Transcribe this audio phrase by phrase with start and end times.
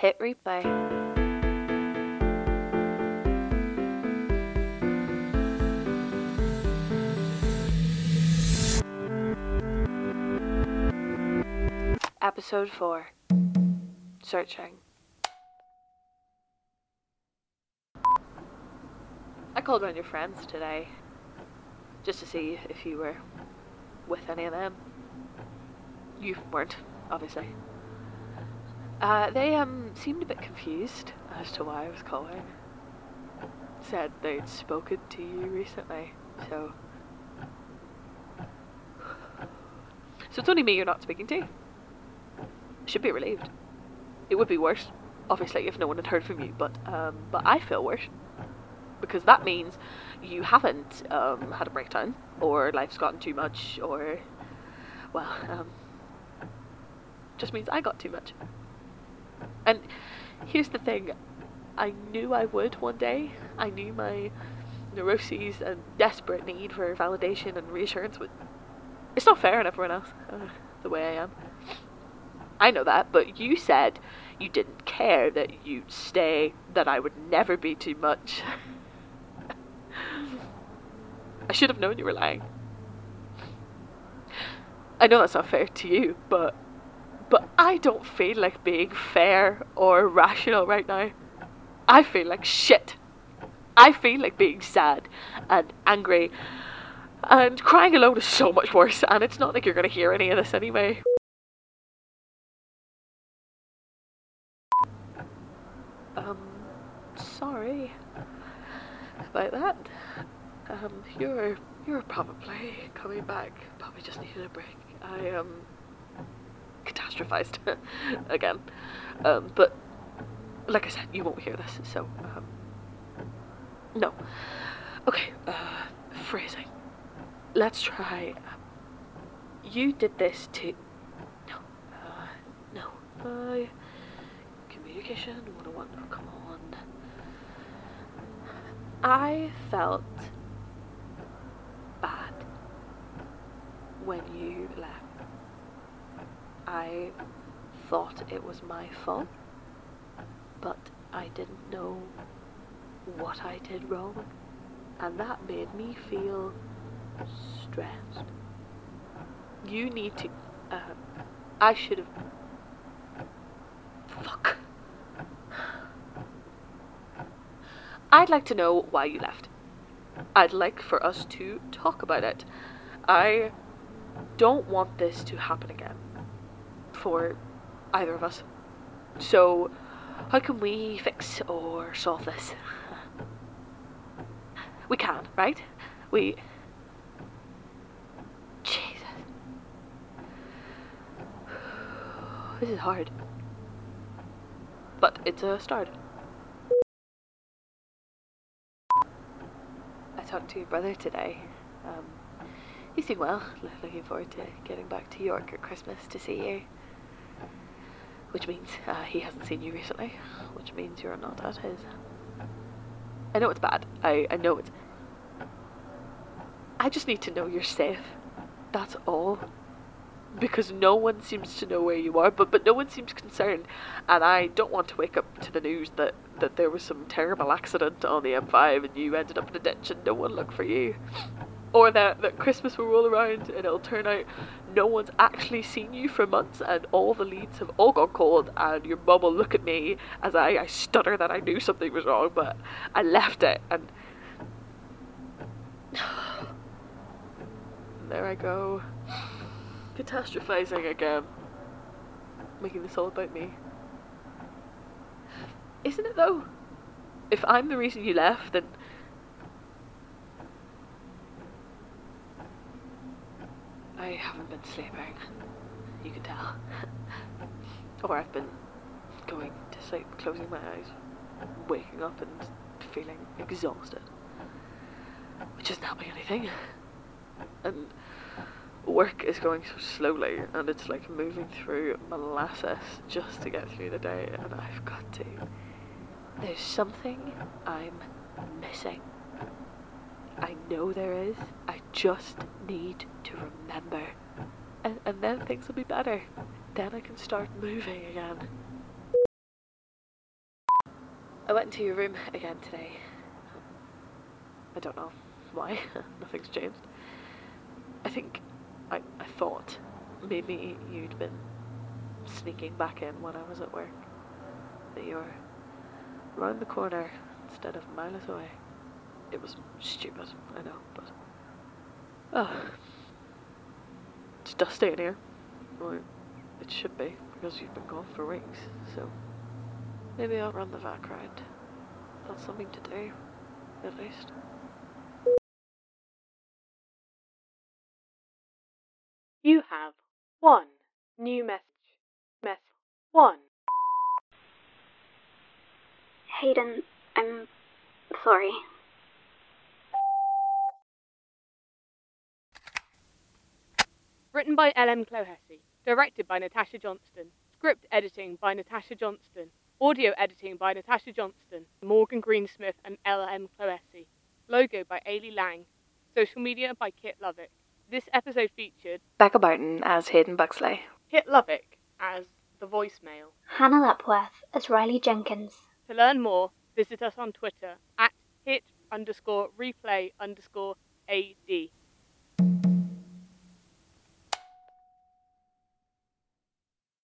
[0.00, 0.64] Hit replay.
[12.22, 13.08] Episode 4
[14.22, 14.78] Searching.
[19.54, 20.88] I called around your friends today
[22.04, 23.16] just to see if you were
[24.08, 24.74] with any of them.
[26.22, 26.76] You weren't,
[27.10, 27.48] obviously.
[29.00, 32.42] Uh, they um seemed a bit confused as to why I was calling.
[33.80, 36.12] Said they'd spoken to you recently,
[36.48, 36.72] so.
[40.30, 41.46] So it's only me you're not speaking to.
[42.84, 43.48] Should be relieved.
[44.28, 44.86] It would be worse,
[45.30, 48.02] obviously, if no one had heard from you, but um, but I feel worse
[49.00, 49.78] because that means
[50.22, 54.20] you haven't um, had a breakdown or life's gotten too much or
[55.14, 55.70] well um,
[57.38, 58.34] just means I got too much.
[59.70, 59.80] And
[60.46, 61.12] here's the thing
[61.78, 63.30] I knew I would one day.
[63.56, 64.32] I knew my
[64.96, 68.30] neuroses and desperate need for validation and reassurance would.
[69.14, 70.48] It's not fair on everyone else, uh,
[70.82, 71.30] the way I am.
[72.58, 74.00] I know that, but you said
[74.40, 78.42] you didn't care that you'd stay, that I would never be too much.
[81.48, 82.42] I should have known you were lying.
[84.98, 86.56] I know that's not fair to you, but
[87.30, 91.10] but I don't feel like being fair or rational right now.
[91.88, 92.96] I feel like shit.
[93.76, 95.08] I feel like being sad
[95.48, 96.30] and angry.
[97.22, 100.12] And crying alone is so much worse, and it's not like you're going to hear
[100.12, 101.02] any of this anyway.
[106.16, 106.38] Um,
[107.16, 107.92] sorry
[109.18, 109.76] about that.
[110.68, 111.56] Um, you're
[111.86, 113.52] you're probably coming back.
[113.78, 114.66] Probably just needed a break.
[115.02, 115.62] I um
[116.84, 117.58] catastrophized
[118.30, 118.60] again.
[119.24, 119.76] Um, but
[120.66, 122.44] like I said, you won't hear this, so um,
[123.94, 124.14] no.
[125.08, 125.86] Okay, uh,
[126.24, 126.66] phrasing.
[127.54, 128.34] Let's try.
[128.36, 128.60] Um,
[129.64, 130.74] you did this to.
[131.48, 131.56] No,
[131.92, 132.26] uh,
[132.74, 132.86] no.
[133.28, 133.66] Uh,
[134.68, 135.88] communication 101.
[135.96, 136.60] Oh, come on.
[139.02, 140.04] I felt
[142.02, 142.34] bad
[144.04, 145.02] when you left.
[146.72, 147.10] I
[147.88, 149.26] thought it was my fault,
[150.60, 150.78] but
[151.12, 152.00] I didn't know
[153.16, 154.24] what I did wrong,
[155.00, 156.54] and that made me feel
[157.60, 158.28] stressed.
[159.66, 160.28] You need to.
[160.70, 160.94] Uh,
[161.60, 162.06] I should have.
[164.06, 164.56] Fuck.
[168.12, 169.48] I'd like to know why you left.
[170.36, 172.44] I'd like for us to talk about it.
[173.08, 173.50] I
[174.36, 175.96] don't want this to happen again
[177.00, 177.36] for
[177.94, 178.42] either of us.
[179.18, 179.70] So,
[180.28, 182.54] how can we fix or solve this?
[184.88, 185.62] We can, right?
[186.10, 186.34] We.
[188.62, 189.02] Jesus.
[192.60, 193.10] This is hard.
[195.00, 195.88] But it's a start.
[200.18, 201.38] I talked to your brother today.
[201.86, 202.04] Um,
[202.94, 203.42] he's doing well.
[203.82, 206.62] Looking forward to getting back to York at Christmas to see you.
[208.30, 210.14] Which means uh, he hasn't seen you recently.
[210.54, 211.80] Which means you're not at his.
[213.34, 213.86] I know it's bad.
[214.02, 214.70] I, I know it's.
[216.78, 218.00] I just need to know you're safe.
[218.72, 219.38] That's all.
[220.38, 223.66] Because no one seems to know where you are, but but no one seems concerned,
[224.08, 227.06] and I don't want to wake up to the news that that there was some
[227.06, 230.34] terrible accident on the M5 and you ended up in a ditch and no one
[230.34, 230.96] looked for you,
[231.72, 234.24] or that that Christmas will roll around and it'll turn out
[234.74, 238.50] no one's actually seen you for months and all the leads have all gone cold
[238.56, 241.92] and your mum will look at me as I, I stutter that I knew something
[241.92, 242.56] was wrong, but
[242.94, 243.90] I left it and.
[248.08, 248.82] there I go.
[249.96, 251.24] Catastrophizing again.
[252.60, 253.50] Making this all about me.
[255.84, 256.44] Isn't it though?
[257.30, 258.64] If I'm the reason you left, then.
[264.00, 265.14] I haven't been sleeping.
[266.02, 266.56] You can tell.
[268.02, 268.48] or I've been
[269.26, 270.86] going to sleep, closing my eyes,
[271.68, 272.30] waking up and
[272.94, 274.00] feeling exhausted.
[275.58, 276.48] Which isn't helping anything.
[277.62, 277.88] And
[278.86, 283.90] work is going so slowly and it's like moving through molasses just to get through
[283.90, 285.24] the day and I've got to.
[286.40, 287.34] There's something
[287.66, 288.00] I'm
[288.62, 289.02] missing.
[290.38, 291.36] I know there is.
[291.92, 292.36] Just
[292.68, 294.02] need to remember.
[294.84, 296.22] And, and then things will be better.
[296.74, 298.48] Then I can start moving again.
[301.48, 302.92] I went into your room again today.
[304.76, 305.10] I don't know
[305.52, 305.80] why.
[306.20, 306.78] Nothing's changed.
[308.04, 308.40] I think
[308.90, 309.76] I, I thought
[310.22, 311.36] maybe you'd been
[312.24, 313.90] sneaking back in when I was at work.
[314.94, 315.34] That you were
[316.36, 317.10] round the corner
[317.48, 318.50] instead of miles away.
[319.32, 321.10] It was stupid, I know, but.
[322.32, 322.70] Oh.
[324.42, 325.16] It's dusty in here.
[325.80, 325.98] Well,
[326.60, 328.58] it should be, because you've been gone for weeks,
[328.94, 329.10] so.
[330.16, 331.42] Maybe I'll run the vac round.
[332.28, 333.12] That's something to do,
[333.84, 334.32] at least.
[339.42, 339.94] You have
[340.40, 340.66] one
[341.18, 341.62] new message.
[342.44, 342.58] Mess
[343.12, 343.38] one.
[346.42, 346.82] Haiden,
[347.16, 347.48] I'm
[348.22, 348.50] sorry.
[354.32, 355.04] Written by L.M.
[355.04, 355.60] Clohessy.
[355.84, 357.26] Directed by Natasha Johnston.
[357.56, 359.50] Script editing by Natasha Johnston.
[359.80, 363.48] Audio editing by Natasha Johnston, Morgan Greensmith, and L.M.
[363.58, 364.06] Clohessy.
[364.46, 365.64] Logo by Eilidh Lang.
[366.14, 367.48] Social media by Kit Lovick.
[367.90, 370.82] This episode featured Beca Barton as Haiden Buxley.
[371.10, 372.26] Kit Lovick as
[372.60, 373.32] the voicemail.
[373.56, 375.54] Hannah Lapworth as Riley Jenkins.
[375.88, 378.12] To learn more, visit us on Twitter at
[378.44, 378.62] hit
[378.92, 380.76] underscore replay underscore
[381.08, 381.70] AD.